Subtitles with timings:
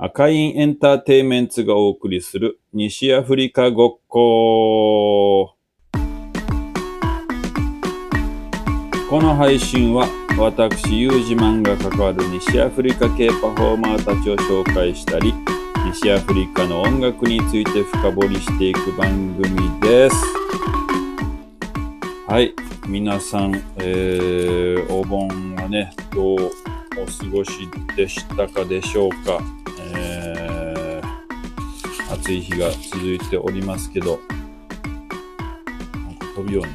[0.00, 5.56] 赤インエンターテイメンツがお送りする西アフリカごっこ。
[9.10, 10.06] この配信は
[10.38, 15.34] 私、ユージマンが関わる西アフリカ系パフォーマーたちを紹介したり、
[15.86, 20.16] 西アフリカの音楽について深掘りしていく番組です。
[22.28, 22.54] はい。
[22.86, 25.26] 皆さん、えー、お盆
[25.56, 26.52] はね、どう
[26.96, 27.50] お過ごし
[27.96, 29.42] でしたかでしょうか。
[32.22, 34.18] 暑い日が続いておりますけど、
[35.94, 36.70] なんか飛びような。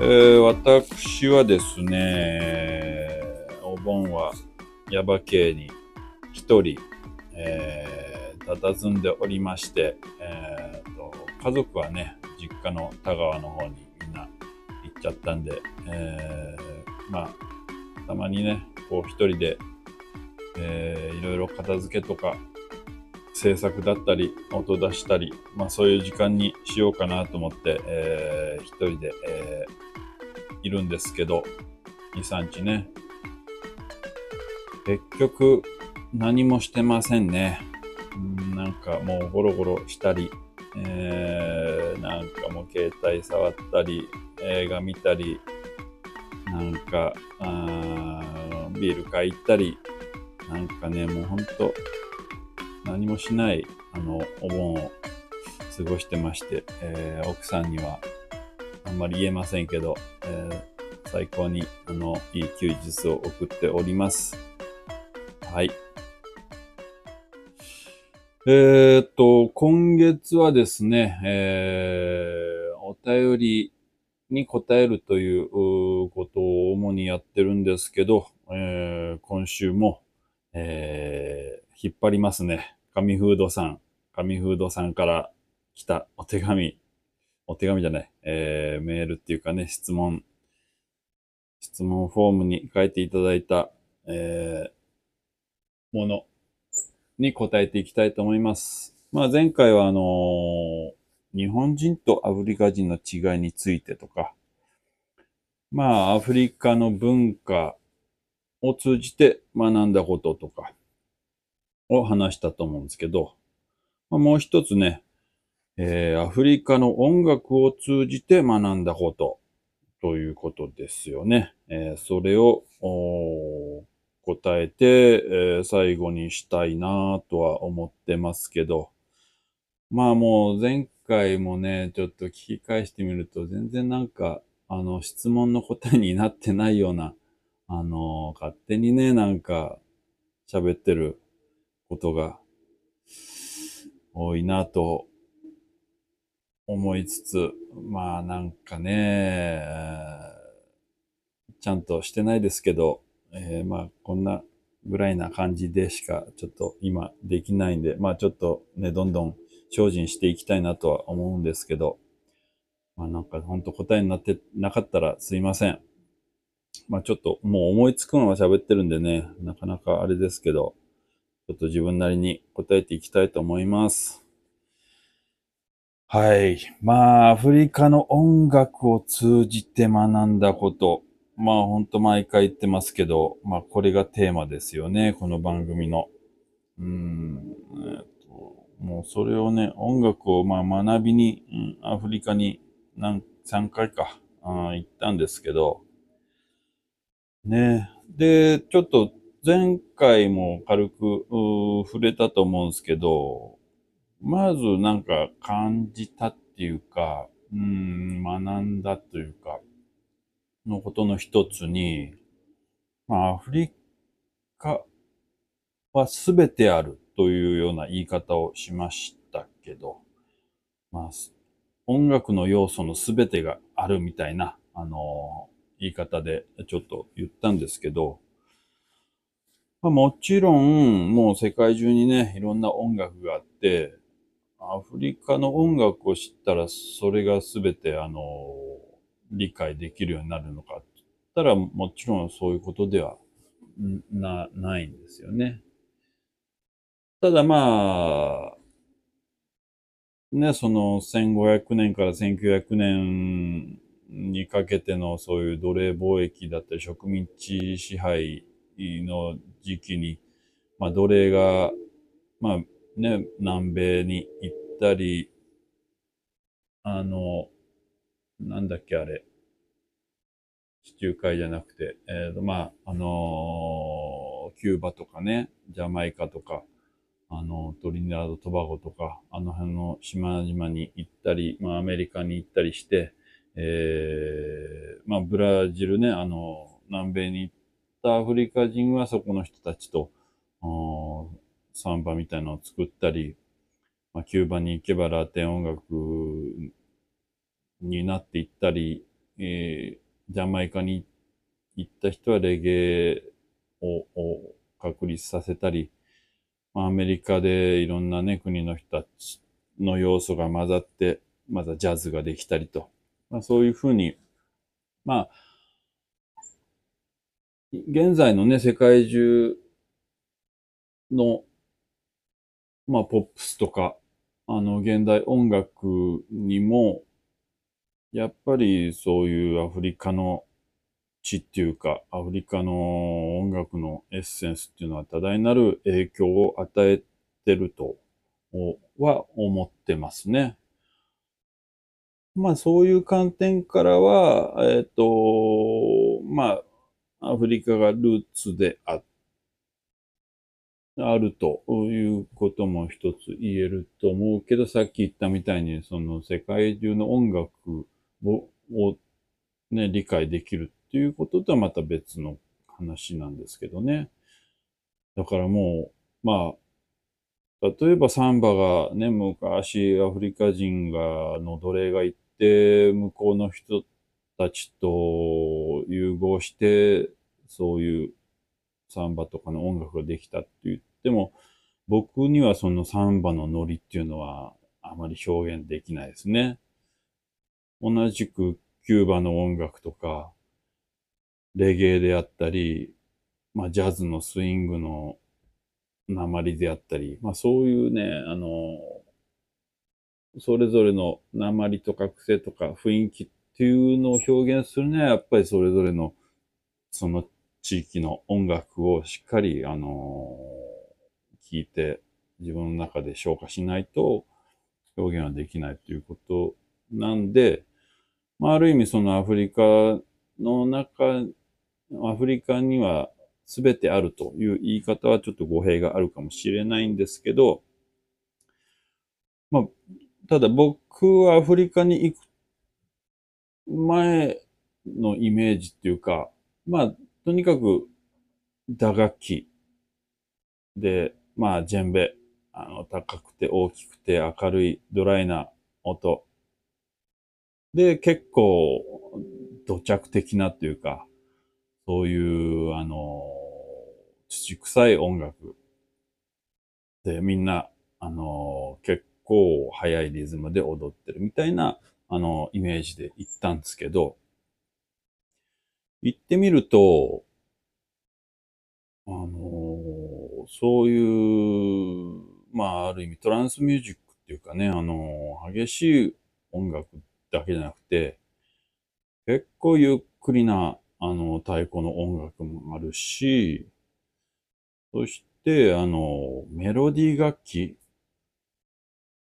[0.00, 3.20] えー、私はですね、
[3.62, 4.32] お盆は
[4.90, 5.70] 耶馬渓に
[6.32, 6.76] 一人、
[7.34, 11.12] えー、佇んでおりまして、えーと、
[11.42, 14.28] 家族はね、実家の田川の方にみんな行
[14.98, 17.28] っちゃったんで、えー、まあ、
[18.06, 19.56] たまにね、こう一人で
[20.56, 22.36] えー、いろいろ片付けとか
[23.34, 31.44] 制作だったり音出したり、まあ、そういう時間にしようかなと思って、えー、一人で、えー、いるんですけど
[32.16, 32.88] 23日ね。
[34.84, 35.62] 結局
[36.12, 37.60] 何もしてませんね。
[38.18, 40.30] んなんかもうゴロゴロしたり、
[40.76, 44.08] えー、なんかもう携帯触ったり
[44.40, 45.40] 映画見たり
[46.46, 47.14] なんか
[48.72, 49.78] ビール買い行ったり
[50.52, 51.72] なんかね、もうほんと、
[52.84, 54.92] 何もしない、あの、お盆を
[55.76, 57.98] 過ごしてまして、えー、奥さんには
[58.84, 64.36] あんまり言えませんけど、えー、最高に、あの、いい休日を送っております。
[65.52, 65.70] はい。
[68.46, 73.72] えー、っと、今月はですね、えー、お便り
[74.30, 80.02] に答えるということを主にやってるんですけど、えー、今週も、
[80.54, 82.76] えー、引っ張りますね。
[82.94, 83.80] 紙フードさん、
[84.14, 85.30] 紙フードさんから
[85.74, 86.76] 来たお手紙、
[87.46, 90.24] お手紙じゃない、えー、メールっていうかね、質問、
[91.60, 93.70] 質問フォームに書いていただいた、
[94.06, 96.24] えー、もの
[97.18, 98.94] に答えていきたいと思います。
[99.12, 100.92] まあ前回はあのー、
[101.34, 104.32] 日本人とアフリカ人の違いについてとか、
[105.70, 107.76] まあアフリカの文化、
[108.62, 110.72] を通じて学んだこととか。
[111.98, 113.34] を話したと思うんですけど、
[114.10, 115.02] まあ、もう一つね、
[115.76, 119.38] えー、アフリカの音楽を通じて学んだこと
[120.00, 121.54] ということですよね。
[121.68, 122.64] えー、それを
[124.22, 128.90] 答えて、えー、最後にしたいなとは思ってますけど、
[129.90, 137.14] まあもう前回もね、ちょっと聞き返してみると全然なんかあの質問の答えになってないような
[137.74, 139.78] あの、勝手にね、なんか、
[140.46, 141.21] 喋ってる
[141.92, 142.38] ことが
[144.14, 145.04] 多いなと
[146.66, 149.62] 思いつつ、まあなんかね、
[151.60, 154.42] ちゃんとしてないですけど、えー、まあこんな
[154.86, 159.36] ぐらいな感じでしかちょっと今できないんで、まあちょっとね、どんどん
[159.70, 161.98] 精進していきたいなとは思うんですけど、
[162.96, 165.78] まあなんかほんと答えになってなかったらすいません。
[166.88, 170.74] まあちょっともう思いつくまま喋ってるんでね、なかなかあれですけど、
[171.48, 174.24] ちょっと自分なりに答えていきたいと思います。
[176.06, 176.60] はい。
[176.80, 181.02] まあ、アフリカの音楽を通じて学んだこと。
[181.36, 185.16] まあ、ほんと毎回言ってますけど、まあ、これがテーマですよね。
[185.18, 186.08] この番組の。
[186.78, 187.56] うん。
[187.88, 191.42] えっと、もうそれをね、音楽をまあ学びに、
[191.82, 192.60] うん、アフリカに
[192.96, 195.80] 何、3回か、あ行ったんですけど、
[197.44, 197.90] ね。
[198.08, 199.12] で、ちょっと
[199.44, 201.26] 前回も軽く
[201.88, 203.58] 触れたと思うんですけど、
[204.20, 209.58] まずなんか感じたっていうか、うん、学んだというか、
[210.64, 212.14] のことの一つに、
[213.08, 213.72] まあ、アフリ
[214.58, 214.84] カ
[215.92, 219.96] は全てあるというような言い方をしましたけど、
[220.92, 221.10] まあ、
[221.88, 225.48] 音楽の要素の全てがあるみたいな、あの
[225.80, 228.20] 言い方でちょっと言ったんですけど、
[229.82, 233.92] まあ、もちろん、もう世界中にね、いろんな音楽があって、
[234.60, 238.20] アフリカの音楽を知ったら、それが全て、あの、
[239.32, 243.16] 理解できるようになるのかって言ったら、もちろんそういうことでは
[244.12, 245.62] な、ないんですよね。
[247.20, 248.56] ただまあ、
[250.30, 258.44] ね、その1500年から1900年にかけてのそういう奴隷貿易だったり植民地支配
[258.78, 260.18] の時期に、
[260.78, 261.70] まあ、奴隷が、
[262.40, 262.58] まあ
[262.96, 265.30] ね、南米に行ったり、
[266.82, 267.48] あの、
[268.40, 269.24] なんだっけあれ、
[270.84, 276.62] 地中海じゃなくて、えっ、ー、と、まあ、あのー、キューバとかね、ジャマイカとか、
[277.30, 283.14] あの、トリニダード・トバゴとか、あの辺の島々に行ったり、まあ、アメリカに行ったりして、
[283.54, 287.54] えー、まあ、ブラジルね、あの、南米に行っ
[288.02, 290.10] たアフリカ人はそこの人たちと、
[291.74, 293.36] サンバみたいなのを作ったり、
[294.12, 295.82] まあ、キューバに行けばラテン音楽
[297.80, 299.04] になっていったり、
[299.38, 301.04] えー、ジャマイカに
[301.76, 303.22] 行った人はレゲエ
[303.80, 304.06] を
[304.80, 305.90] 確立させたり、
[306.74, 309.40] まあ、アメリカでいろんなね、国の人たち
[309.80, 311.20] の要素が混ざって、
[311.50, 312.88] またジャズができたりと。
[313.30, 314.16] まあ、そういうふうに、
[315.04, 315.30] まあ、
[317.72, 319.56] 現在のね、世界中
[321.10, 321.42] の、
[322.86, 323.96] まあ、ポップスとか、
[324.46, 327.00] あの、現代音楽にも、
[328.12, 330.44] やっぱりそういうアフリカの
[331.22, 337.02] 地っていうか、アフリカの音楽のエッセンスっていうのは多大なる影響を与え
[337.46, 337.96] てると
[338.98, 340.58] は思ってますね。
[342.34, 346.62] まあそういう観点からは、えっ、ー、と、まあ、
[347.22, 349.00] アフリカがルーツであ、
[350.98, 357.86] あるということも一つ言えると思うけど、さっき言ったみたいに、その世界中の音楽
[358.24, 358.96] をを
[359.70, 364.10] ね、理解できるっていうこととはまた別の話なんですけどね。
[365.16, 365.90] だからも
[366.24, 366.52] う、ま
[367.62, 373.84] あ、例えばサンバがね、昔アフリカ人が、の奴隷が行って、向こうの人
[374.38, 374.88] たちと
[375.88, 377.10] 融合して、
[377.48, 378.12] そういう
[378.88, 381.32] サンバとかの音楽ができたって言っても、
[381.88, 386.58] 僕にはそのサンバのノリっていうのはあまり表現できないですね。
[387.80, 390.32] 同じくキューバの音楽とか、
[391.54, 392.94] レゲエであったり、
[393.54, 395.18] まあジャズのスイングの
[396.08, 398.48] 鉛であったり、まあそういうね、あの、
[400.38, 406.14] それぞれの鉛とか癖とか雰囲気っていうのを表現するには、やっぱりそれぞれの
[406.90, 407.24] その
[407.62, 410.38] 地域の音楽をしっかり、あの、
[411.50, 412.00] 聞いて
[412.40, 414.24] 自分の中で消化しないと
[414.96, 416.54] 表現はできないということ
[416.90, 417.64] なんで、
[418.38, 419.62] まあ、ある意味そのアフリカ
[420.40, 421.24] の中、
[422.04, 423.10] アフリカには
[423.46, 427.62] 全てあるという言い方はちょっと語弊があるかもしれないんですけど、
[429.50, 429.64] まあ、
[430.28, 432.31] ただ僕はアフリカに行く
[433.66, 434.40] 前
[434.86, 436.30] のイメージっていうか、
[436.66, 436.94] まあ、
[437.24, 437.86] とにかく
[438.68, 439.48] 打楽器
[440.76, 442.14] で、まあ、ジェンベ、
[442.52, 445.48] あの、高くて大きくて明るいドライな
[445.84, 446.24] 音。
[447.74, 448.82] で、結構、
[449.66, 451.06] 土着的なっていうか、
[451.86, 453.22] そういう、あの、
[454.28, 455.56] 土臭い音楽。
[457.04, 457.68] で、みんな、
[457.98, 461.78] あの、結構速いリズムで踊ってるみたいな、
[462.14, 464.18] あの、イメージで行ったんですけど、
[466.02, 467.24] 行ってみると、
[469.06, 472.22] あの、そういう、
[472.52, 476.16] まあ、ある意味トランスミュージックっていうかね、あの、激しい
[476.52, 476.86] 音楽
[477.30, 478.18] だけじゃなくて、
[479.24, 483.66] 結構ゆっくりな、あの、太鼓の音楽もあるし、
[484.92, 487.76] そして、あの、メロディー楽器、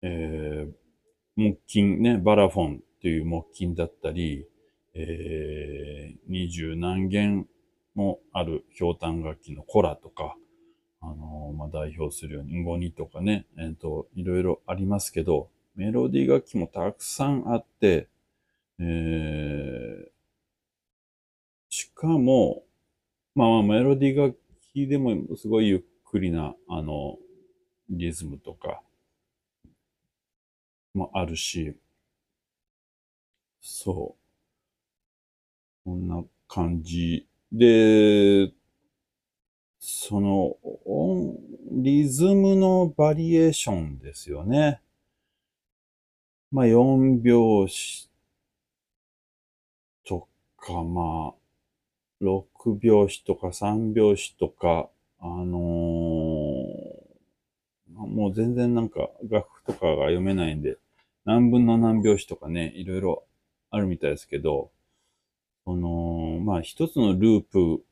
[0.02, 0.72] えー、
[1.40, 4.46] 木琴ね、バラフォンっていう木琴だったり、
[4.94, 7.48] えー、二十何弦
[7.96, 10.36] もある氷炭楽器のコラとか、
[11.02, 18.10] あのー、まあ、代表するように、ゴニとかね、えっ、ー、と、いろいろありますけど、メロディー楽器もたくさんあって、
[18.80, 20.10] えー、
[21.70, 22.64] しかも、
[23.34, 24.38] まあメロディー楽
[24.74, 27.18] 器でもすごいゆっくりな、あの、
[27.90, 28.82] リズムとか、
[30.94, 31.76] もあるし、
[33.62, 35.90] そう。
[35.90, 38.52] こんな感じで、
[39.80, 40.56] その、
[41.72, 44.82] リズムのバリエーションですよね。
[46.52, 48.10] まあ、4拍子
[50.06, 50.28] と
[50.58, 52.44] か、まあ、6
[52.82, 56.29] 拍子とか3拍子とか、あのー、
[57.94, 60.78] もう全然なんか楽譜とかが読めないんで、
[61.26, 63.24] 何分の何拍子とかね、いろいろ
[63.72, 64.72] あるみたいですけど、
[65.66, 67.84] その、まあ一つのループ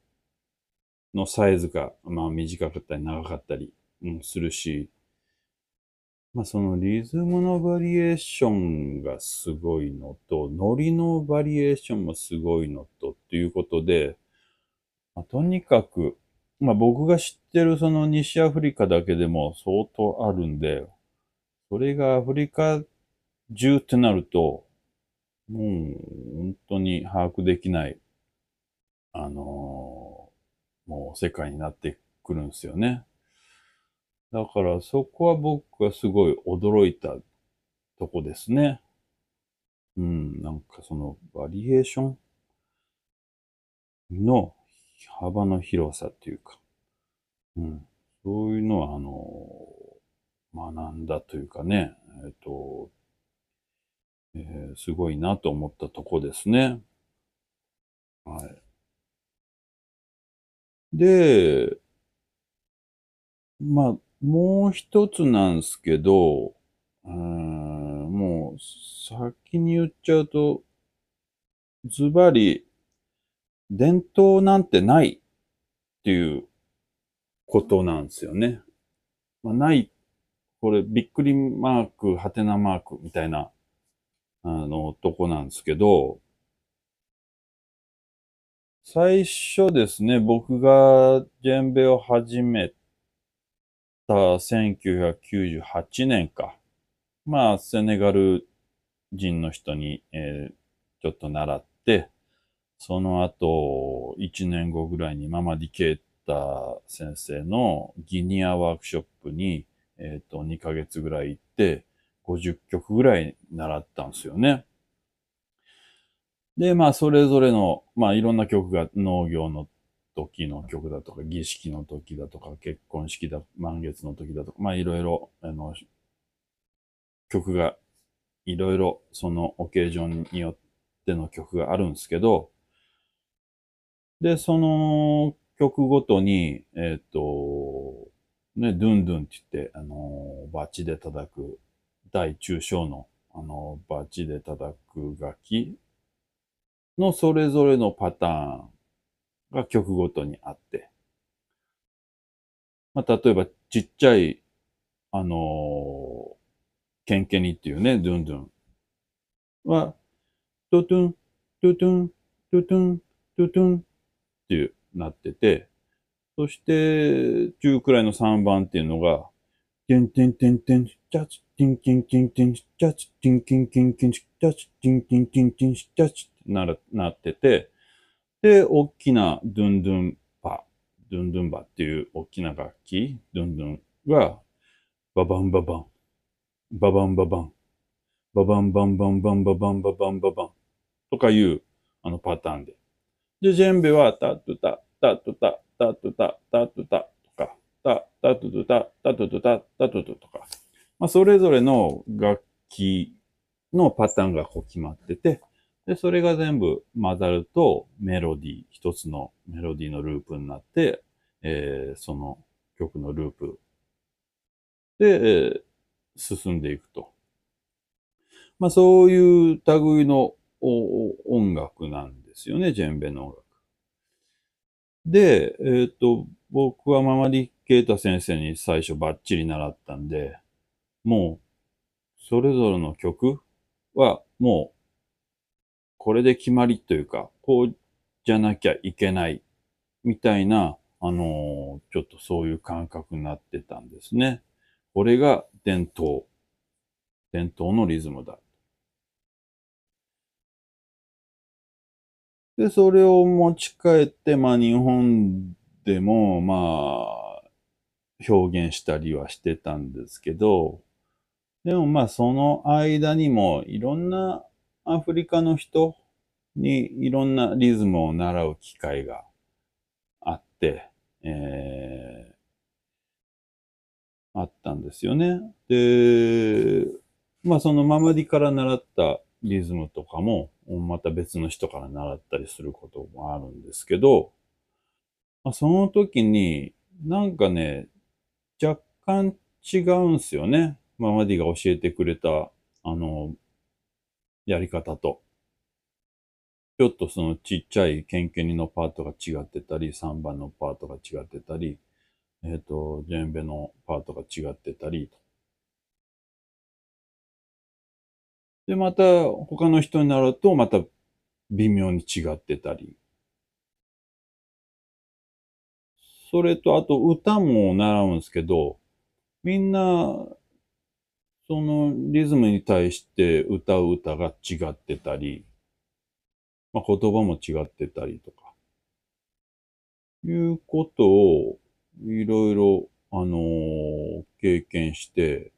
[1.14, 4.90] のサイズが、まあ短かったり長かったりもするし、
[6.34, 14.18] まあそのリズムのバリエーションがすごいのと、ノリのバリエーションもすごいのとっていうことで、
[15.16, 16.16] まあ、とにかく、
[16.60, 20.86] まあ僕が知ってるその西アフリカだけでも相当あるんで、
[21.70, 22.82] それがアフリカ
[23.56, 24.66] 中ってなると、
[25.50, 25.98] もう
[26.36, 27.98] 本当に把握できない、
[29.14, 33.04] あのー、もう世界になってくるんですよね。
[34.32, 37.16] だからそこは僕はすごい驚いた
[37.98, 38.82] とこですね。
[39.98, 42.16] うん、なんかそのバリエーショ
[44.12, 44.54] ンの
[45.20, 46.60] 幅の広さっていうか、
[47.58, 47.86] うん、
[48.24, 49.78] そういうのはあの、
[50.54, 52.90] 学んだというかね、えっと、
[54.36, 56.80] えー、すごいなと思ったとこですね。
[58.26, 58.62] はい。
[60.94, 61.78] で、
[63.60, 66.54] まあ、もう一つなんですけど、
[67.06, 67.14] うん、
[68.12, 68.60] もう
[69.08, 70.62] 先に言っちゃうと、
[71.86, 72.67] ズバリ、
[73.70, 76.46] 伝統なんてないっていう
[77.46, 78.62] ことなんですよね。
[79.44, 79.92] まあ、ない、
[80.62, 83.52] これびっくりマーク、ハテナマークみたいな、
[84.44, 86.20] あの、とこなんですけど、
[88.84, 92.72] 最初ですね、僕がジェンベを始め
[94.08, 96.56] た1998年か。
[97.26, 98.48] まあ、セネガル
[99.12, 100.54] 人の人に、えー、
[101.02, 102.10] ちょっと習って、
[102.80, 109.66] その後、1年後ぐらいにママディケーター先生のギニアワークショップに、
[109.98, 111.86] えっ、ー、と、2ヶ月ぐらい行って、
[112.28, 114.66] 50曲ぐらい習ったんですよね。
[116.58, 119.68] で、まあ、それぞれの、まあ、いろんな曲が農業の
[120.18, 125.76] 時の曲だとか、儀式の時だとか、結婚式だ、満月の時だとか、まあいろいろ、あの、
[127.30, 127.78] 曲が、
[128.46, 130.56] いろいろそのオケージョンによっ
[131.06, 132.50] ての曲があるんですけど、
[134.22, 138.08] で、その曲ごとに、えっ、ー、と、
[138.56, 141.60] ね、ドゥンドゥンって言って、あの、バチで叩く、
[142.12, 145.78] 大中小の、あの、バチで叩く楽器
[146.98, 148.30] のそれぞれのパター
[148.64, 148.70] ン
[149.52, 150.90] が曲ごとにあって、
[152.96, 154.42] まあ、例えばちっちゃい、
[155.12, 156.36] あの、
[157.06, 158.52] ケンケニっていうね、ドゥンドゥン
[159.66, 159.94] は、
[160.72, 161.16] トゥトゥン、
[161.62, 162.10] トゥトゥン、
[162.52, 163.00] トゥトゥン、
[163.38, 163.87] トゥトゥン
[164.48, 165.68] っていうなってて、
[166.38, 169.26] そして、中くらいの3番っていうのが、
[169.88, 177.70] テンテンテンテン、チャチ、テンテンテンテン、チャチ、テンテンテンテン、チャチ、テンテンテンテン、チャチってななってて、
[178.42, 180.64] で、大きなドゥンドゥンパ、
[181.12, 184.40] ドゥンドゥンバっていう大きな楽器、ドゥンドゥンが、
[185.16, 185.86] ババンババン、
[186.72, 187.54] ババンババン、
[188.34, 190.50] ババンバンバンバンババンババンババン
[191.10, 191.62] とかいう
[192.04, 192.76] あのパターンで。
[193.40, 200.48] で、ジェンベはタトゥタ、タトゥタ、タトゥタ、タトタとか、タ、タトゥタ、タトゥタ、タトゥとか、
[200.98, 203.14] まあ、それぞれの楽器
[203.74, 205.42] のパターンがこう決まってて、
[205.86, 211.04] で、それが全部混ざるとメロディー、一つのメロディーのループになって、
[211.44, 212.40] えー、その
[212.80, 213.60] 曲のループ
[214.98, 215.06] で、
[215.46, 217.12] えー、進んでいくと。
[218.58, 223.44] まあそういう類の音楽なんでですよね、ジェンベの音楽。
[225.08, 230.38] で、えっ、ー、と、僕はママディ・ケータ先生に最初バッチリ習ったんで、
[231.04, 233.42] もう、それぞれの曲
[233.96, 234.78] はもう
[235.98, 237.76] これで決まりというか、こう
[238.24, 239.42] じゃなきゃいけない
[240.04, 244.42] みたいな、あのー、ちょっとそういう感覚になってたんですね。
[244.94, 246.26] これが伝統。
[247.32, 248.38] 伝統のリズムだ。
[252.58, 257.44] で、それを持ち帰って、まあ日本でも、まあ、
[258.28, 260.82] 表現したりはしてたんですけど、
[261.64, 264.44] でもまあその間にもいろんな
[264.86, 265.96] アフリカの人
[266.56, 269.24] にいろんなリズムを習う機会が
[270.22, 270.90] あって、
[271.24, 275.42] えー、あったんですよね。
[275.68, 276.88] で、
[277.44, 284.32] まあそのママディから習ったリズムとかも、また別の人から習ったりすることもあるんですけど、
[285.44, 286.74] まあ、その時に
[287.06, 287.88] なんかね、
[288.62, 290.78] 若干違うんすよね。
[290.98, 292.52] ママディが教えてくれた、
[292.84, 293.36] あの、
[294.46, 295.22] やり方と。
[296.80, 301.78] ちょっとそのちっちゃいケンケニのパートが違ってたり、3番のパートが違ってたり、
[302.44, 305.18] えっ、ー、と、ジェンベのパートが違ってたりと、
[308.68, 310.82] で、また他の人になるとまた
[311.50, 312.96] 微妙に違ってたり。
[316.30, 318.78] それと、あと歌も習うんですけど、
[319.44, 319.80] みんな、
[321.48, 325.46] そのリズムに対して歌う歌が違ってたり、
[326.74, 328.54] まあ、言葉も違ってたりとか、
[330.26, 331.60] いうことを
[332.06, 335.54] いろいろ、あのー、経験して、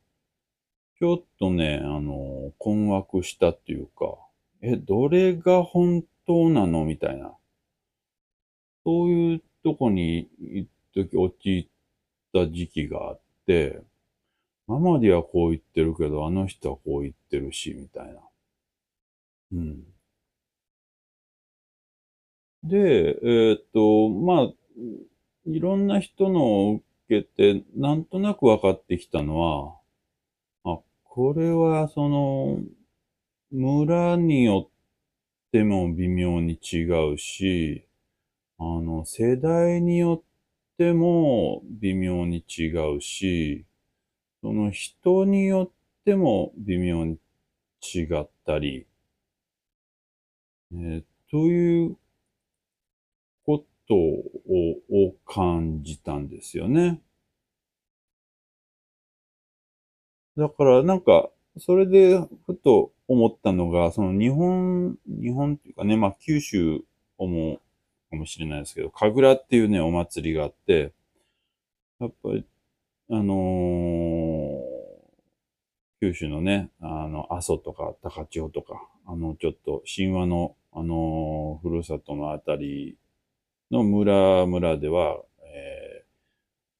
[0.99, 4.17] ちょっとね、あの、困惑したっていうか、
[4.61, 6.83] え、どれが本当なの？
[6.83, 7.33] みたいな。
[8.85, 11.67] そういうとこに一時陥っ
[12.33, 13.81] た時期があって、
[14.67, 18.19] ママディはこう言ってるけど、あの人はこう言ってるし、みたいな。
[19.53, 19.83] うん。
[22.63, 24.53] で、えー、っと、まあ、
[25.45, 26.73] いろんな人のを
[27.07, 29.78] 受けて、なんとなく分かってきたのは、
[31.19, 32.59] これはその、
[33.51, 37.85] 村によっても微妙に違うし、
[38.57, 43.65] あの、世代によっても微妙に違うし、
[44.41, 47.17] その人によっても微妙に
[47.81, 48.87] 違ったり、
[50.71, 51.97] えー、という
[53.45, 57.01] ことを感じたんですよね。
[60.39, 66.81] だからなんか、それでふと思ったのが、その日本、日本っていうかね、まあ九州
[67.17, 67.59] 思う
[68.09, 70.93] かもしれないですけど、神楽っていうね、お祭りがあって、
[71.99, 72.45] やっぱり、
[73.11, 74.59] あのー、
[75.99, 82.97] 九州のね、あの、阿蘇とか高千穂とか、あの、ちょっと神話の、あのー、ふるさとのあたり
[83.71, 85.19] の村々では、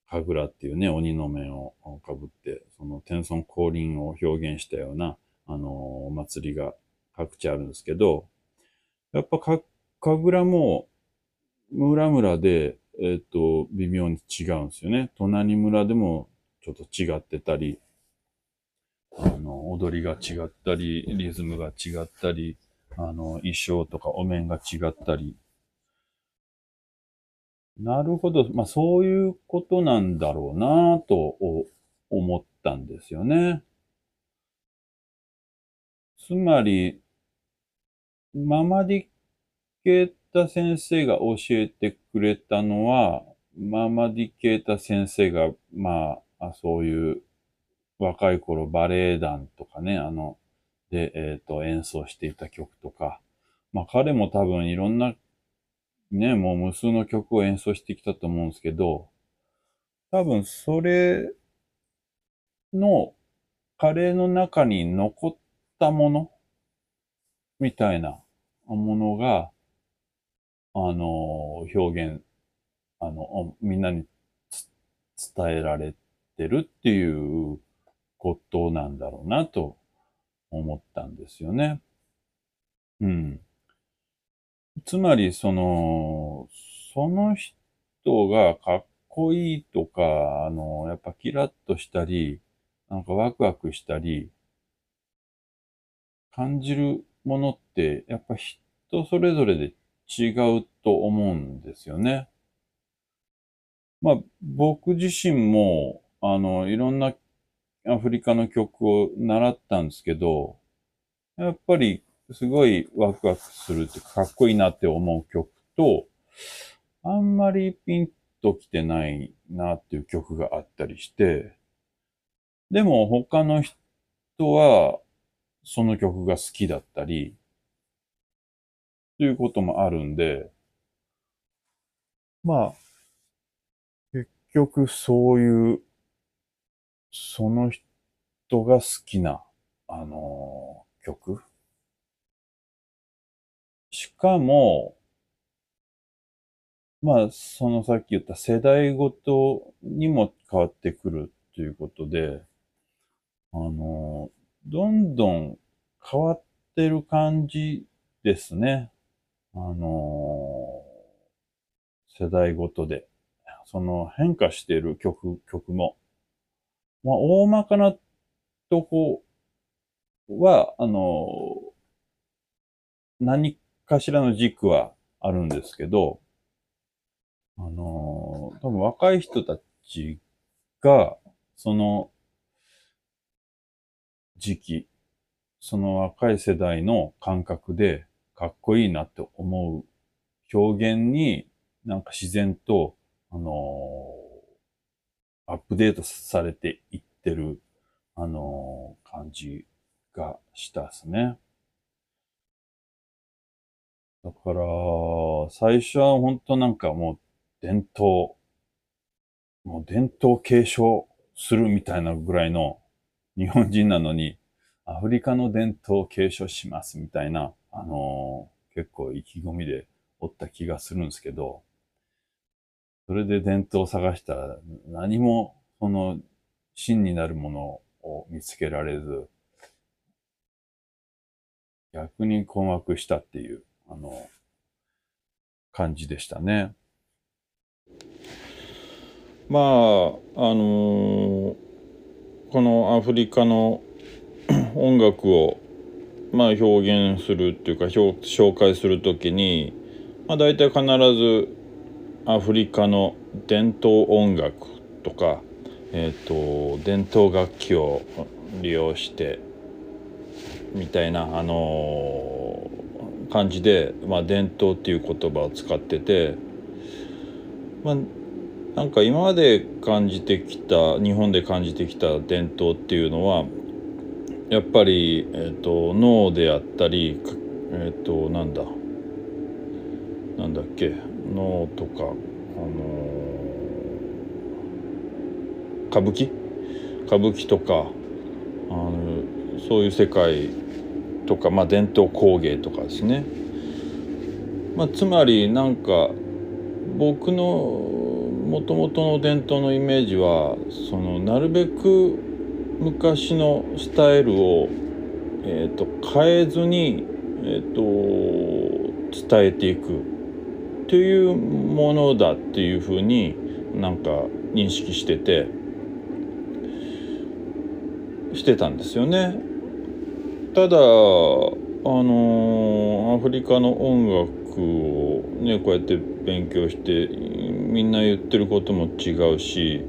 [0.09, 1.73] 神楽っていうね、鬼の面を
[2.03, 6.73] かぶって、その天孫降臨を表現したような、あのー、お祭りが
[7.15, 8.25] 各地あるんですけど、
[9.13, 9.61] やっぱか、
[10.01, 10.87] 神楽も
[11.71, 15.11] 村々で、えっ、ー、と、微妙に違うんですよね。
[15.17, 16.27] 隣村でも
[16.61, 17.79] ちょっと違ってたり、
[19.17, 22.57] あの、踊りが違ったり、リズムが違ったり、
[22.97, 25.35] あの、衣装とかお面が違ったり。
[27.79, 28.47] なるほど。
[28.53, 31.37] まあ、そういうことなんだろうなと
[32.09, 33.63] 思ったんですよね。
[36.17, 36.99] つまり、
[38.33, 39.05] ママディ
[39.83, 43.23] ケータ先生が教えてくれたのは、
[43.57, 47.21] ママディケータ先生が、まあ、そういう
[47.97, 50.37] 若い頃バレエ団とかね、あの、
[50.89, 53.19] で、えっ、ー、と、演奏していた曲とか、
[53.73, 55.13] まあ彼も多分いろんな、
[56.11, 59.09] ね、もう無数の曲を演奏してきたと思うんですけど、
[60.11, 61.33] 多分それ
[62.73, 63.13] の、
[63.77, 65.35] 彼の中に残っ
[65.79, 66.31] たもの
[67.59, 68.17] みたいな
[68.65, 69.51] ものが、
[70.73, 72.21] あの、表現、
[72.99, 74.05] あの、みんなに
[75.35, 75.93] 伝えられ
[76.37, 77.11] てるってい
[77.53, 77.59] う
[78.17, 79.77] ことなんだろうなと
[80.51, 81.81] 思ったんですよね。
[83.01, 83.39] うん。
[84.85, 86.47] つまり、その、
[86.93, 92.39] その人がかっこいいとか、あの、やっぱキラッとしたり、
[92.89, 94.29] なんかワクワクしたり、
[96.33, 98.59] 感じるものって、やっぱ人
[99.05, 99.73] それぞれで
[100.07, 102.27] 違うと思うんですよね。
[104.01, 107.13] まあ、僕自身も、あの、いろんな
[107.87, 110.57] アフリカの曲を習ったんですけど、
[111.37, 116.05] やっぱりすごいワクワクするってかっこいいなって思う曲と、
[117.03, 118.09] あんまりピン
[118.41, 121.57] ときてないなっていう曲があったりして、
[122.71, 123.75] でも他の人
[124.51, 124.99] は
[125.63, 127.35] その曲が好きだったり、
[129.17, 130.51] ということもあるんで、
[132.43, 132.73] まあ、
[134.13, 135.79] 結局そういう、
[137.11, 139.43] その人が好きな、
[139.87, 141.41] あのー、曲。
[143.99, 144.95] しかも、
[147.01, 152.41] まあ、そのさっき言った世代ごとにも変わってくるということで、
[153.51, 154.29] あの、
[154.65, 155.57] どんどん
[156.01, 156.43] 変わっ
[156.77, 157.83] てる感じ
[158.23, 158.89] ですね。
[159.53, 160.81] あの、
[162.17, 163.05] 世代ごとで、
[163.65, 165.97] その変化している曲、曲も、
[167.03, 167.93] まあ、大まかな
[168.69, 169.23] とこ
[170.29, 171.73] は、あの、
[173.19, 176.19] 何かしらの軸はあるんですけど、
[177.57, 180.19] あのー、多分若い人たち
[180.79, 181.17] が、
[181.55, 182.11] その
[184.37, 184.87] 時期、
[185.59, 189.83] その若い世代の感覚でかっこいいなって思う
[190.53, 191.49] 表現に
[191.83, 192.95] なんか自然と、
[193.31, 197.59] あのー、アップデートされていってる、
[198.15, 199.65] あのー、感じ
[200.13, 201.39] がしたですね。
[204.23, 204.61] だから、
[205.49, 207.19] 最初は本当なんかもう
[207.61, 208.35] 伝統、
[209.63, 212.79] もう伝統継承するみたいなぐらいの
[213.37, 214.37] 日本人なのに、
[214.85, 219.87] アフリカの伝統を継承しますみたいな、あのー、結構意気込みで
[220.19, 221.63] おった気がするんですけど、
[223.07, 226.19] それで伝統を探したら何もその
[226.75, 229.29] 真になるものを見つけられず、
[231.93, 234.29] 逆に困惑したっていう、あの、
[235.71, 236.73] 感じでしたね。
[239.49, 239.65] まあ、あ
[240.53, 241.55] のー、
[242.51, 243.81] このアフリカの
[244.75, 245.57] 音楽を、
[246.31, 249.73] まあ、表現するっていうか紹介する時に、
[250.27, 251.47] まあ、大体必ず
[252.25, 253.15] アフリカの
[253.47, 254.67] 伝統音楽
[255.03, 255.41] とか、
[255.91, 258.03] えーと伝統楽器を
[258.61, 259.39] 利用して
[260.73, 262.69] みたいな、あの、
[263.31, 266.35] 感じで、まあ、伝統っていう言葉を使ってて、
[267.83, 267.95] まあ、
[268.75, 273.45] なんか今まで感じてきた日本で感じてきた伝統っていうのは
[274.49, 277.21] やっぱり、えーと、脳であったり
[277.71, 278.63] えっ、ー、となんだ
[280.37, 280.95] なんだっけ
[281.33, 286.31] 脳とかあのー、歌舞伎？
[287.05, 287.73] 歌舞伎とか
[288.69, 289.23] あの
[289.67, 290.49] そういう世界
[291.29, 293.23] とか、まあ、伝統工芸とかですね、
[294.75, 296.09] まあ、つまりなんか
[296.97, 300.57] 僕のもともとの伝統のイメージは
[300.89, 302.17] そのなるべく
[302.79, 304.69] 昔のスタイルを、
[305.43, 307.05] えーと、変えずに、
[307.43, 310.03] えーと、伝えていく。
[310.87, 313.35] というものだっていうふうに
[313.75, 314.09] なんか
[314.55, 315.47] 認識してて。
[318.33, 319.48] してたんですよね。
[320.53, 321.55] ただあの
[323.17, 329.85] アフリカの音楽をねこうやって勉強してみんな言ってることも違うし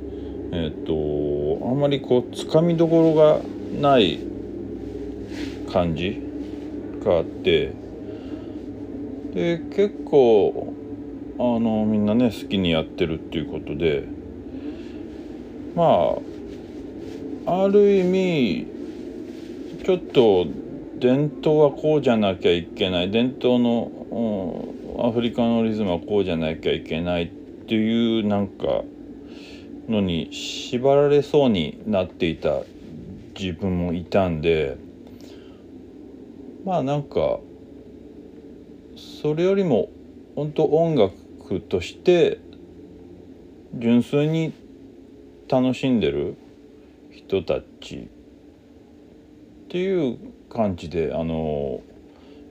[0.53, 3.41] えっ、ー、とあんまりこうつかみどころが
[3.81, 4.21] ない
[5.73, 6.21] 感じ
[7.05, 7.73] があって
[9.33, 10.75] で結構
[11.39, 14.05] あのみんなね好きにやってるっていうことで
[15.75, 16.19] ま
[17.47, 18.70] あある意味
[19.91, 20.47] ちょっと
[21.01, 23.11] 伝統はこうじゃなきゃいけない。
[23.11, 23.91] 伝統の、
[25.05, 27.27] アフリカのリズムはこうじゃなきゃいけないっ
[27.67, 28.85] ていうなんか
[29.89, 32.61] のに縛られそうになっていた
[33.37, 34.77] 自分もいたんで
[36.65, 37.41] まあなんか
[38.95, 39.91] それよりも
[40.37, 42.39] 本当音楽として
[43.75, 44.53] 純粋に
[45.49, 46.37] 楽しんでる
[47.11, 48.09] 人たち
[49.71, 51.81] っていう感じであの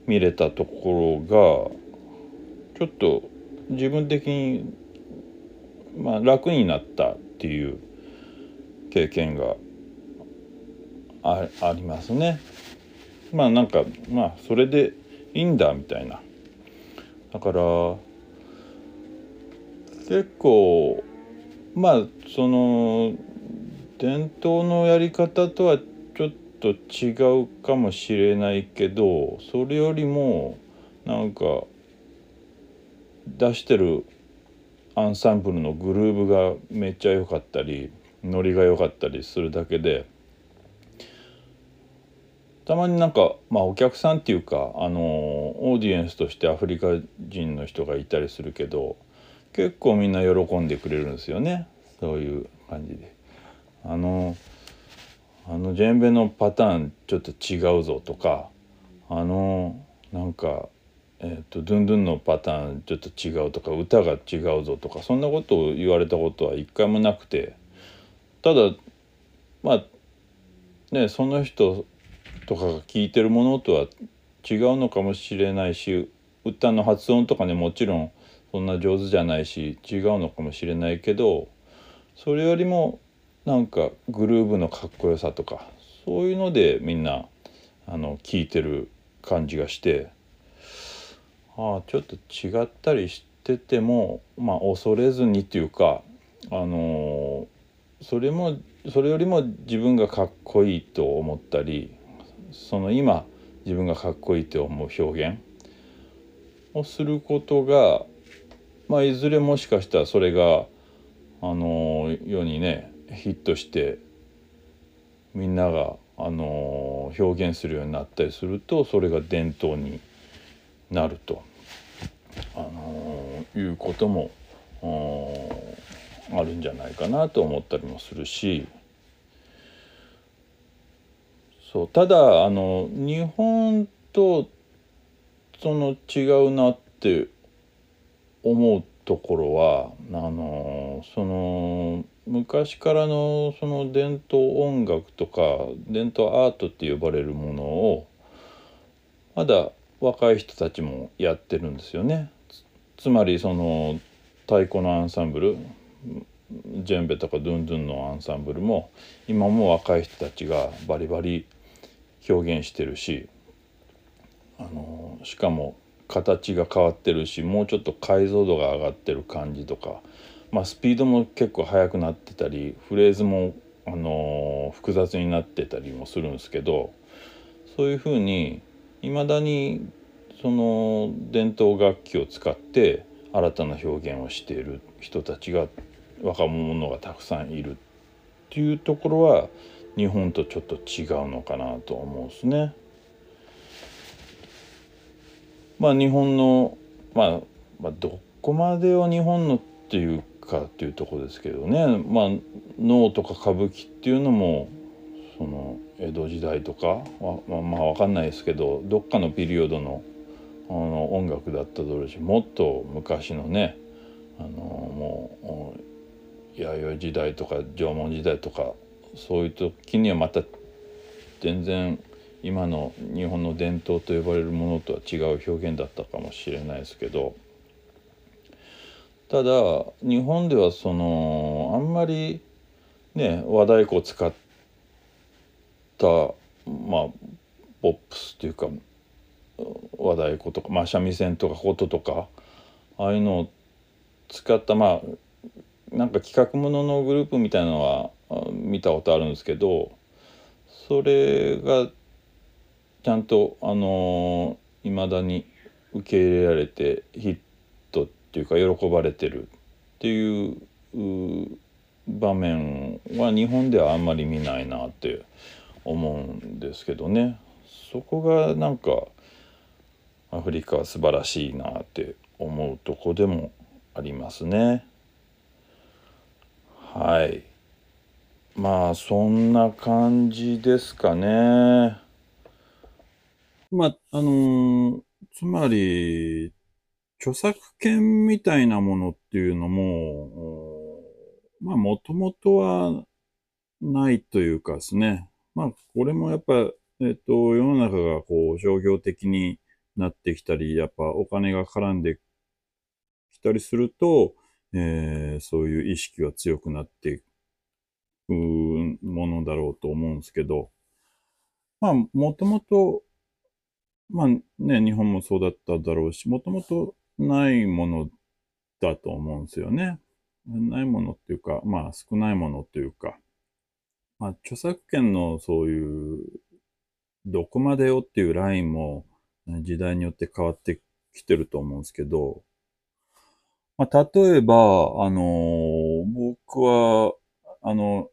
[0.06, 3.28] 見れたところがちょっと
[3.68, 4.72] 自分的に、
[5.98, 7.78] まあ、楽になったっていう
[8.90, 9.56] 経験が
[11.22, 12.40] あありますね。
[13.34, 14.94] まあなんかまあそれで
[15.34, 16.22] いいんだみたいな。
[17.34, 17.60] だから
[20.08, 21.04] 結構
[21.74, 22.02] まあ
[22.34, 23.12] その
[23.98, 26.30] 伝統のやり方とはちょっ
[26.60, 30.58] と違うかもしれないけどそれよりも
[31.04, 31.64] なんか
[33.26, 34.04] 出してる
[34.94, 37.90] アンサンブルのグルーブがめっちゃ良かったり
[38.22, 40.06] ノリが良かったりするだけで
[42.66, 48.96] たまになんかまあお客さんっていうかあのオーディエンスとしてアフリカ人の人がいたりするけど
[49.52, 51.66] 結構みんな喜んでくれるんですよね
[51.98, 53.14] そういう感じで。
[53.82, 54.36] あの
[55.52, 58.50] あのジェンベのパターンちょっと違うぞとか
[59.08, 60.68] あのなんか、
[61.18, 67.56] えーと、ドゥンドゥンのパターンちょっと違うとか歌が違うぞとかそんなことを言われたことは一回もなくて
[68.42, 68.74] ただ
[69.64, 69.84] まあ
[70.92, 71.84] ねその人
[72.46, 73.86] とかが聞いてるものとは
[74.48, 76.12] 違うのかもしれないし
[76.44, 78.12] 歌の発音とかねもちろん
[78.52, 81.48] そんな上手じゃないし違うのかもしれないけど
[82.14, 83.00] それよりも
[83.50, 85.66] なんかグルーブのかっこよさとか
[86.04, 87.26] そういうのでみんな
[87.88, 88.88] あの聞いてる
[89.22, 90.12] 感じがして
[91.56, 96.02] ああちょっと違ったりしててもまあ恐れずにっていうか
[96.52, 97.48] あの
[98.00, 98.56] それも
[98.92, 101.92] それよりも自分がかっこいいと思ったり
[102.52, 103.24] その今
[103.64, 105.40] 自分がかっこいいと思う表現
[106.72, 108.06] をすることが、
[108.86, 110.66] まあ、いずれもしかしたらそれが
[111.42, 113.98] あの世にねヒットして
[115.34, 120.00] みんながあの表現するようになったりするとそれが伝統に
[120.90, 121.42] なると、
[122.54, 124.30] あのいうことも
[126.32, 128.66] あるんじゃないかなと思ったりもするし。
[131.72, 134.48] そうただあの日本と
[135.62, 137.28] その違うなって
[138.42, 148.06] 思うところはあのその昔からのその伝統音楽とか伝統アートって呼ばれるものを
[149.34, 152.30] まだ若い人たちもやってるんですよね。
[152.98, 153.98] つまりその
[154.42, 155.56] 太鼓のアンサンブル
[156.84, 158.92] ジェンベとかドゥンドゥンのアンサンブルも
[159.26, 161.46] 今も若い人たちがバリバリ
[162.28, 163.28] 表現してるし
[164.60, 165.74] あのしかも
[166.10, 170.00] 形が変わってるしもうちょっと解像度が上がってる感じとか、
[170.50, 173.54] まあ、スピードも結構速くなってたりフレーズも
[173.86, 176.92] あの複雑になってたりもするんですけど
[177.76, 178.60] そういうふうに
[179.02, 179.88] いまだに
[180.42, 185.68] その伝統楽器を使って新たな表現をしている人たちが
[186.22, 187.74] 若者がたくさんいるっ
[188.50, 189.48] ていうところは
[189.96, 192.74] 日本とちょっと違うのかなと思うんですね。
[195.80, 196.78] まあ日本の、
[197.14, 197.40] まあ、
[197.80, 201.86] まあどこまでを日本のっていうかっていうとこですけどね。
[202.06, 202.28] まあ
[202.78, 204.68] 能とか歌舞伎っていうのも
[205.38, 207.02] その江戸時代とか
[207.48, 210.02] まあまあ分かんないですけどどっかのピリオドの
[210.68, 213.76] あの音楽だっただろうしもっと昔のね
[214.38, 215.74] あのも
[216.56, 218.74] う弥生時代とか縄文時代とか
[219.16, 220.42] そういう時にはまた
[221.40, 221.98] 全然
[222.42, 227.34] 今の日本の伝統と呼ばれるものとは違う表現だったかもしれないですけど
[229.28, 229.52] ただ
[230.02, 232.40] 日本ではそのあんまり
[233.14, 234.32] ね和太鼓を使っ
[235.98, 237.08] たまあ
[237.82, 238.68] ポップスっていうか
[239.98, 242.26] 和太鼓とか、まあ、三味線とか琴とか
[242.98, 243.50] ああいうのを
[244.28, 248.10] 使ったまあなんか企画もののグループみたいなのは
[248.52, 249.92] 見たことあるんですけど
[250.88, 251.88] それが
[253.02, 255.46] ちゃんとあのい、まだに
[255.92, 257.38] 受け入れられてヒッ
[257.92, 259.46] トっていうか喜ばれてるっ
[259.98, 260.56] ていう
[262.08, 265.24] 場面は日本ではあんまり見ないなって
[265.84, 267.40] 思うんですけどね
[267.92, 269.06] そこがなんか
[270.32, 273.50] アフリカは素晴らしいなって思うとこでも
[273.94, 274.86] ありますね。
[276.94, 277.42] はい。
[278.56, 281.99] まあそんな感じですかね。
[283.70, 285.02] まあ、あのー
[285.32, 286.52] つまり、
[287.18, 291.02] 著作権みたいなものっていうのも、
[291.60, 293.04] まあ、もともとは
[293.80, 295.28] ないというかですね。
[295.54, 296.54] まあ、これもやっぱ、
[297.00, 299.58] えっと、世の中がこう、商業的に
[299.96, 302.18] なってきたり、やっぱお金が絡んで
[303.32, 304.34] きたりすると、
[304.72, 307.24] えー、そういう意識は強くなっていく
[309.02, 310.70] ものだろうと思うんですけど、
[311.80, 313.02] まあ、もともと、
[314.12, 318.10] まあね、日本もそうだっただろうし、もともとないもの
[318.80, 320.00] だと思うんですよね。
[320.46, 323.16] ないものっていうか、まあ少ないものというか、
[324.18, 326.18] まあ著作権のそういう、
[327.26, 329.04] どこまでよっていうラインも
[329.46, 330.80] 時代によって変わって
[331.14, 332.42] きてると思うんですけど、
[333.76, 334.54] まあ例えば、
[335.04, 337.12] あのー、僕は、
[337.62, 338.08] あの、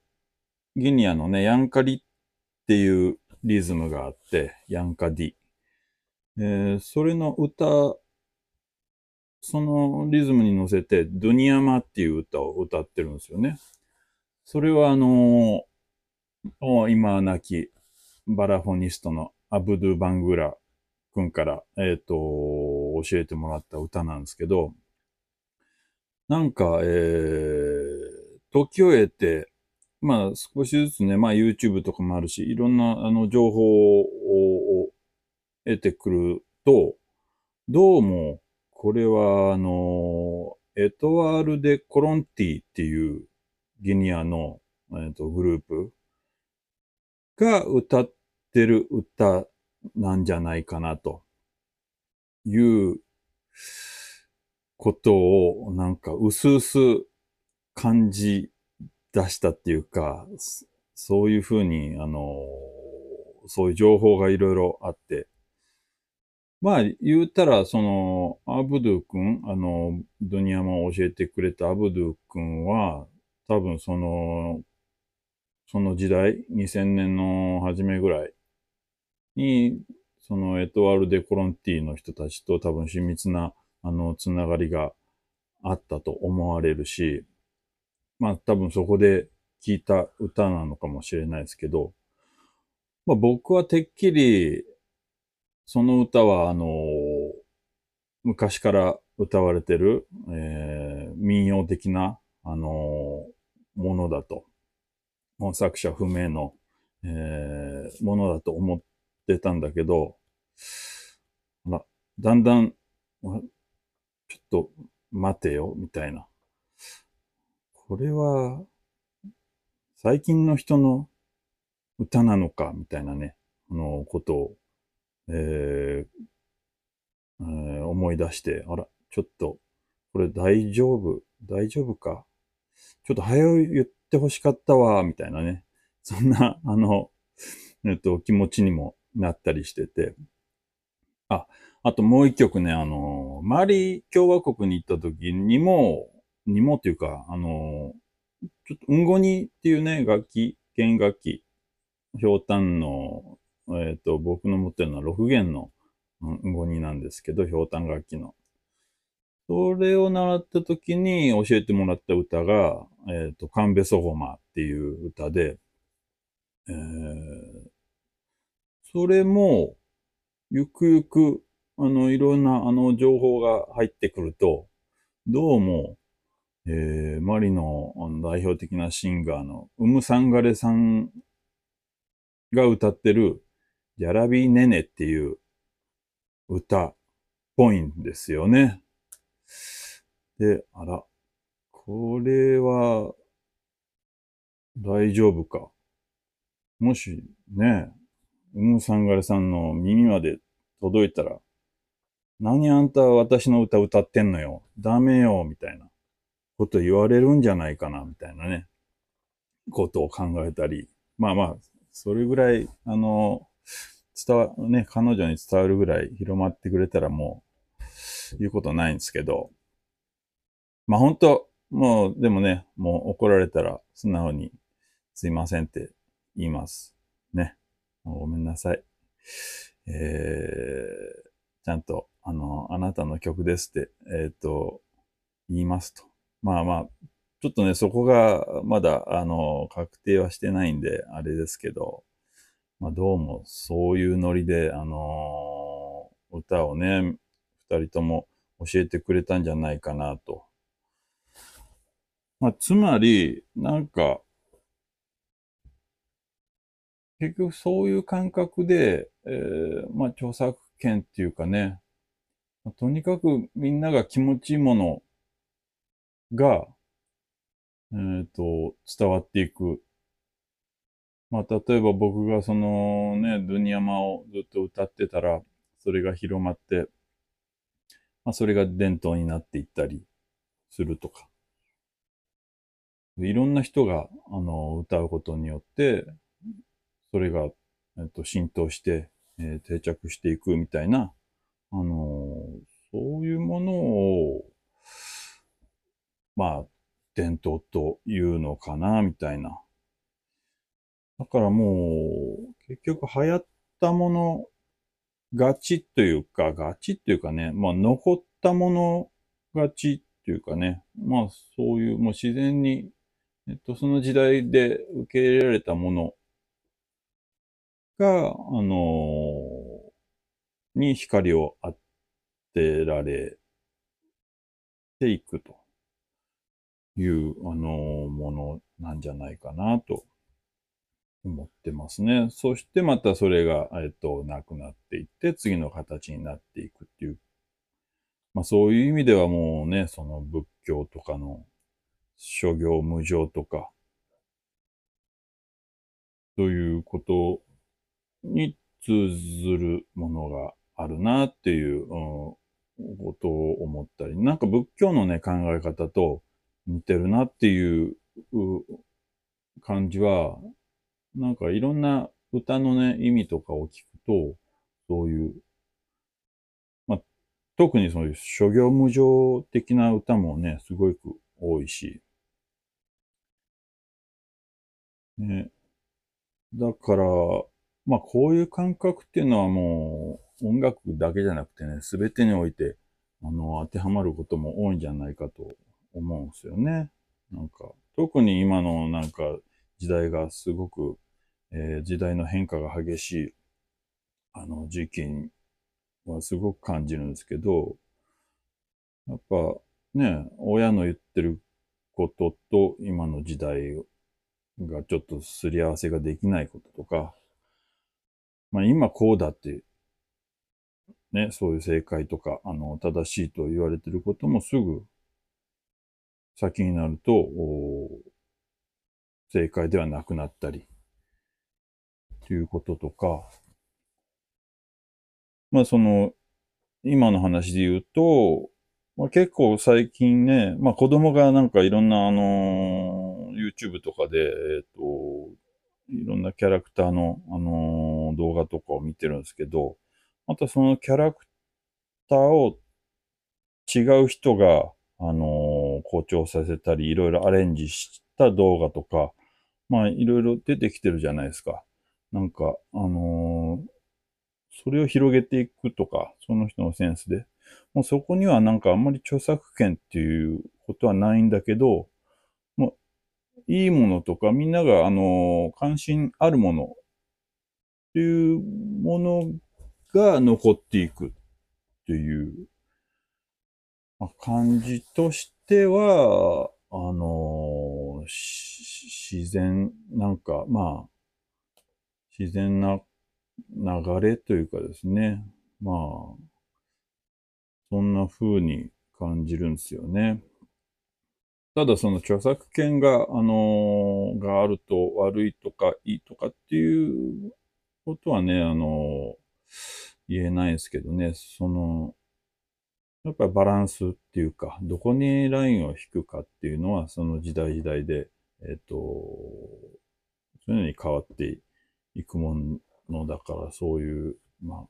[0.76, 2.02] ギニアのね、ヤンカリっ
[2.68, 5.37] ていうリズムがあって、ヤンカディ。
[6.39, 7.65] えー、それの歌、
[9.41, 13.58] そのリズムに乗せて、ドゥニヤマっていう歌を歌ってるんですよね。
[14.45, 17.71] それはあのー、今亡き
[18.28, 20.56] バラフォニストのアブドゥ・バングラ
[21.13, 22.13] 君から、えっ、ー、と、
[23.10, 24.73] 教えてもらった歌なんですけど、
[26.28, 27.97] なんか、えー、
[28.52, 29.50] 時を得て、
[30.02, 34.06] まあ少しずつね、まあ YouTube とかもあるし、いろんなあの情報を
[35.67, 36.95] 得てくると、
[37.67, 38.39] どうも、
[38.71, 43.25] これは、あの、エトワール・デ・コロンティっていう
[43.82, 45.91] ギニアの、えー、とグループ
[47.36, 48.13] が歌っ
[48.53, 49.45] てる歌
[49.93, 51.23] なんじゃないかなと
[52.45, 52.99] いう
[54.77, 56.80] ことを、なんか、うすうす
[57.73, 58.51] 感じ
[59.12, 60.25] 出したっていうか、
[60.95, 62.39] そういうふうに、あの、
[63.47, 65.27] そういう情報がいろいろあって、
[66.62, 73.08] まあ、言うたら、その、アブドゥ君、あの、ドニヤマを教えてくれたアブドゥ君は、
[73.48, 74.62] 多分その、
[75.67, 78.34] その時代、2000年の初めぐらい
[79.36, 79.80] に、
[80.22, 84.93] そのエトワール・デ・コロンティの人たちと多分親密な、あの、つながりが
[85.63, 87.24] あったと思われるし、
[88.20, 89.28] まあ多分そこで
[89.65, 91.93] 聞いた歌なのかもしれないですけど、
[93.06, 94.63] まあ僕はてっきり、
[95.67, 96.65] その歌はあの、
[98.23, 103.25] 昔から歌われてる、えー、民謡的な、あの
[103.75, 104.45] ものだと。
[105.38, 106.53] もう作者不明の、
[107.03, 108.80] えー、ものだと思っ
[109.27, 110.15] てたんだけど、
[112.19, 113.41] だんだん、ちょっ
[114.49, 114.71] と
[115.12, 116.25] 待てよ、みたいな。
[117.73, 118.63] これは、
[119.97, 121.08] 最近の人の
[121.99, 123.36] 歌なのか、みたいなね、
[123.69, 124.57] あの、ことを、
[125.30, 126.08] えー
[127.40, 129.58] えー、思い出して、あら、ちょっと、
[130.13, 131.22] これ大丈夫？
[131.48, 132.26] 大丈夫か？
[133.06, 135.63] ちょっと早う言ってほしかったわ、みたいなね。
[136.02, 137.12] そんな、あの、
[137.86, 140.16] えっと、気持ちにもなったりしてて。
[141.30, 141.46] あ、
[141.84, 146.10] あともう一曲ね、あの、マリ共和国に行った時にも、
[146.46, 147.94] にもっていうか、あの、
[148.66, 151.44] ちょっと、うんごにっていうね、楽器、弦楽器、
[152.18, 153.37] ひょうたんの、
[153.69, 155.71] えっ、と、僕の持ってるのは6弦の
[156.21, 158.34] うんごになんですけど、ひょうたん楽器の。
[159.47, 165.58] それを習った時に教えてもらった歌が、えっ、ー、と、カンベソゴマっていう歌で、
[166.69, 167.69] えー、
[168.91, 169.75] それも、
[170.49, 171.41] ゆくゆく、
[171.77, 174.67] あの、いろんな、あの、情報が入ってくると、
[175.27, 175.97] どうも、
[176.65, 181.10] えー、マリの代表的なシンガーのウムサンガレさん
[182.53, 183.41] が歌ってる、
[183.98, 185.38] ジャラビーネネっていう
[186.48, 186.96] 歌っ
[187.56, 188.82] ぽいんですよね。
[190.40, 191.04] で、あら、
[191.72, 193.14] これは、
[194.78, 195.72] 大丈夫か。
[196.80, 197.24] もし、
[197.56, 197.92] ね、
[198.54, 200.38] うむさんがれさんの耳まで
[200.80, 201.40] 届いたら、
[202.40, 204.62] 何あんた私の歌歌ってんのよ。
[204.80, 205.90] ダメよ、みたいな
[206.60, 208.68] こと言われるんじゃないかな、みたいなね、
[209.72, 210.88] ことを考えたり。
[211.18, 211.58] まあまあ、
[211.92, 213.47] それぐらい、あの、
[214.27, 217.43] 伝わ、ね、彼女に伝わるぐらい広まってくれたらも
[218.34, 219.51] う、言うことないんですけど、
[220.88, 224.51] まあ本当もう、でもね、もう怒られたら素直に
[225.13, 225.91] すいませんって
[226.36, 226.95] 言います。
[227.34, 227.56] ね。
[228.06, 228.84] ごめんなさい。
[229.88, 234.82] えー、ちゃんと、あの、あなたの曲ですって、えっ、ー、と、
[235.49, 236.03] 言いますと。
[236.41, 236.88] まあまあ、
[237.41, 242.03] ちょっとね、そこがまだ、あの、確定はしてないんで、あれですけど、
[242.80, 247.18] まあどうもそういうノリで、あの歌をね、
[247.70, 248.28] 二人とも
[248.60, 250.48] 教えてくれたんじゃないかなと
[252.40, 254.22] まあ、つまり、なんか、
[257.20, 261.80] 結局そういう感覚で、えー、まあ、著作権っていうかね、
[262.78, 265.02] とにかくみんなが気持ちいいもの
[266.36, 266.68] が、
[267.94, 269.82] えっ、ー、と、伝わっていく。
[271.30, 275.42] まあ、例えば僕がそのね、ドゥニヤマをずっと歌ってたら、
[275.80, 276.88] それが広まって、
[278.24, 280.04] まあ、それが伝統になっていったり
[280.70, 281.28] するとか。
[283.20, 286.06] いろんな人が、あの、歌うことによって、
[287.12, 287.46] それが、
[287.98, 289.10] えっと、浸透して、
[289.40, 291.13] えー、定着していくみたいな、
[291.72, 292.36] あの
[292.92, 294.46] そういうものを、
[296.36, 296.66] まあ、
[297.16, 299.60] 伝統というのかな、みたいな。
[301.19, 303.45] だからもう、結局流行っ
[303.82, 304.45] たもの
[305.34, 309.11] 勝ちというか、勝ちっていうかね、まあ残ったもの
[309.53, 312.89] 勝ちっていうかね、まあそういうもう自然に
[313.49, 316.13] えっと、その時代で受け入れられたもの
[317.97, 321.78] が、あのー、に光を当
[322.53, 323.38] てられ
[324.99, 325.55] ていくと
[326.97, 330.03] いう、あのー、ものなんじゃないかなと
[331.26, 332.28] 思ってますね。
[332.32, 337.20] そしてまたそれが、えっと、なくなっていって、次の形になっていくっていう。
[338.34, 341.45] まあそういう意味ではもうね、その仏教とかの
[342.18, 343.70] 諸行無常とか、
[346.36, 347.41] ということ
[348.24, 356.22] に通ずるものがあるなっていう、ことを思ったり、なんか仏教のね、考え方と
[356.68, 357.95] 似てるなっていう
[359.61, 360.38] 感じは、
[361.18, 364.38] なんかいろんな歌のね、意味とかを聞くと、
[364.88, 365.34] そういう、
[366.88, 367.01] まあ、
[367.57, 370.97] 特にそういう諸行無常的な歌もね、すごく
[371.39, 372.01] 多いし、
[375.18, 375.51] ね。
[376.53, 377.03] だから、
[377.86, 382.78] まあこういう感覚っていうのはもう音楽だけじゃなくてね、すべてにおいて、
[383.24, 385.55] あの、当てはまることも多いんじゃないかと
[385.93, 386.89] 思うんですよね。
[387.32, 389.24] なんか、特に今のなんか
[389.80, 390.97] 時代がすごく、
[391.52, 393.34] えー、時代の変化が激しい、
[394.34, 395.02] あの、時期
[396.06, 397.78] はすごく感じるんですけど、
[399.08, 399.36] やっぱ
[399.93, 401.41] ね、親の言ってる
[401.93, 403.76] ことと今の時代
[404.62, 407.14] がちょっとすり合わせができないこととか、
[408.52, 409.64] まあ今こうだって、
[411.14, 414.84] ね、そういう正解とか、あの、正しいと言われてることもすぐ
[416.36, 417.28] 先になると、
[419.32, 420.68] 正解ではなくなったり、
[422.28, 423.25] ということとか、
[425.49, 426.11] まあその、
[426.84, 428.49] 今の話で言うと、
[428.97, 434.82] まあ、結構最近ね、まあ子供がなんかいろんなあの、YouTube とかで、えっ、と、
[435.89, 439.78] いろんなキャラクターの、あの、動画とかを見てるんですけど、
[440.28, 441.25] またそのキャラク
[442.09, 442.57] ターを
[443.73, 449.13] 違う人が、あのー、校させたり、いろいろアレンジした動画とか、
[449.69, 451.63] まあいろいろ出てきてるじゃないですか。
[452.12, 453.68] なんか、あのー、
[454.64, 457.26] それを広げていくとか、その人のセンスで。
[457.74, 461.88] もうそこにはなんかあんまり著作権っていうことはないんだけど、
[462.55, 462.76] も
[463.47, 466.68] ういいものとかみんながあの、関心あるものっ
[467.93, 468.39] ていう
[468.82, 469.32] もの
[469.93, 471.12] が残っていくっ
[471.88, 472.47] ていう、
[473.99, 480.97] まあ、感じとしては、あの自然、なんか、まあ、
[482.20, 482.80] 自然な
[483.55, 485.24] 流れというかですね。
[485.61, 485.76] まあ、
[487.70, 490.22] そんな風に感じるんですよね。
[491.55, 497.32] ただその著作権が、あのー、があると悪いとかいいとかっていう
[497.84, 499.15] ことはね、あのー、
[500.07, 501.95] 言えないですけどね、その、
[503.03, 508.07] やっぱりバランスっていうか、どこにラインを引くかっていうのは、その時代時代で、
[508.43, 508.76] えっ、ー、と、
[510.45, 511.39] 常に変わって
[511.98, 512.36] いくも
[512.89, 514.68] のだから、そういう、まあ、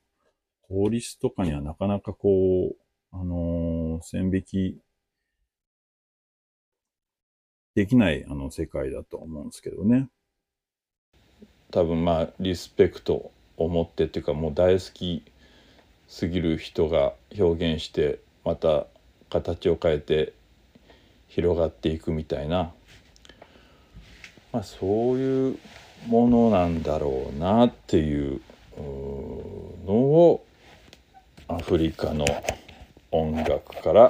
[0.61, 2.75] 法律とかにはなかなかこう、
[3.11, 4.77] あのー、線引き
[7.75, 10.09] できないあの世界だと思うんですけどね。
[11.69, 15.23] 多分まあリスペクトを持ってっていうかもう大好き
[16.07, 18.87] すぎる人が表現してまた
[19.29, 20.33] 形を変えて
[21.27, 22.71] 広がっていくみたいな、
[24.51, 25.59] まあ、そういう
[26.05, 28.41] ものなんだろうなっていう
[29.85, 30.45] のを
[31.47, 32.25] アフリカの
[33.11, 34.09] 音楽から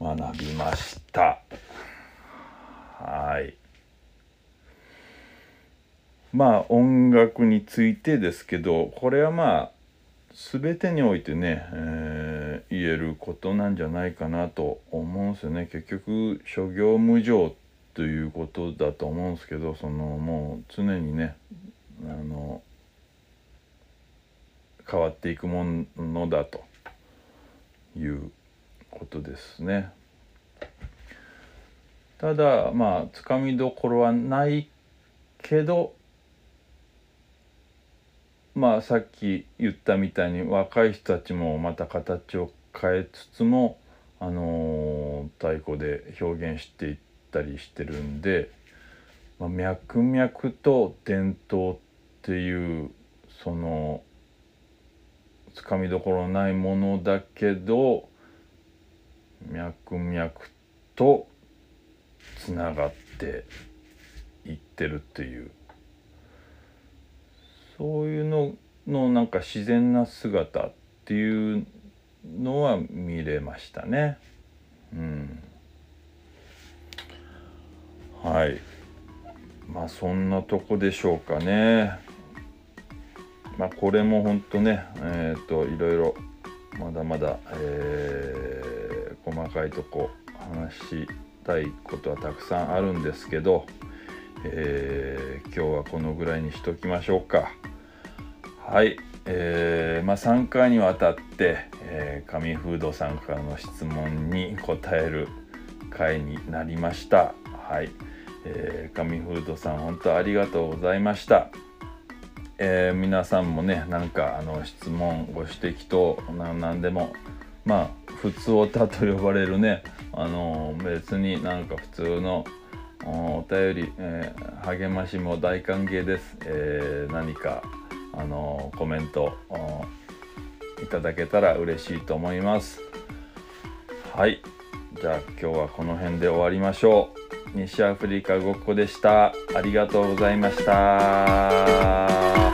[0.00, 1.40] 学びました。
[2.98, 3.54] はい。
[6.32, 9.70] まあ音楽についてですけどこれはまあ
[10.52, 15.66] 全てにおいてね、えー、言えることなんじゃないかなと思うんですよね。
[15.72, 17.54] 結局諸行無常
[17.96, 21.34] ということだと思うんですけどそのもう常にね
[22.04, 22.60] あの
[24.86, 26.62] 変わっていくものだと
[27.96, 28.30] いう
[28.90, 29.90] ことですね。
[32.18, 34.68] ただまあつかみどころはない
[35.42, 35.94] けど
[38.54, 43.78] まあさっき言ったみたいに若い人たちもまた形を変えつつも
[44.20, 46.96] あのー、太鼓で表現していっ
[47.36, 48.50] たりしてるんで、
[49.38, 50.30] まあ、脈々
[50.62, 51.76] と伝統っ
[52.22, 52.90] ていう
[53.42, 54.02] その
[55.54, 58.08] つかみどころないものだけど
[59.50, 60.30] 脈々
[60.94, 61.26] と
[62.38, 63.44] つながって
[64.46, 65.50] いってるっていう
[67.76, 68.54] そういうの
[68.86, 70.72] のなんか自然な姿っ
[71.04, 71.66] ていう
[72.38, 74.18] のは見れましたね。
[74.92, 75.42] うん、
[78.22, 78.60] はい
[79.72, 81.98] まあそんなとこでしょうかね。
[83.58, 86.14] まあ、これも本当ね、えっ、ー、といろいろ
[86.78, 90.10] まだまだ、えー、細かいとこ
[90.50, 91.08] 話し
[91.44, 93.66] たいことはたくさんあるんですけど、
[94.44, 97.50] えー、今日はこのぐらいにしときましょうか。
[98.66, 105.28] はい、えーまあ、3回にわたって、えー、紙フードさんからの質問に答える
[105.90, 107.34] 回になりました。
[107.68, 107.90] はい、
[108.44, 111.48] えー、紙フードさん本当ありがとうございました。
[112.58, 117.12] えー、皆さんもねなんかあの質問ご指摘と何でも
[117.64, 122.44] まあ普通オタと呼ばれるねあの別になんか普通の
[123.04, 127.62] お便り、えー、励ましも大歓迎です、えー、何か
[128.14, 129.34] あのコメント
[130.82, 132.80] いただけたら嬉しいと思います。
[134.14, 134.40] はい。
[134.98, 137.25] じゃあ今日はこの辺で終わりましょう。
[137.54, 139.32] 西アフリカごっこでした。
[139.54, 142.45] ありがとうございました。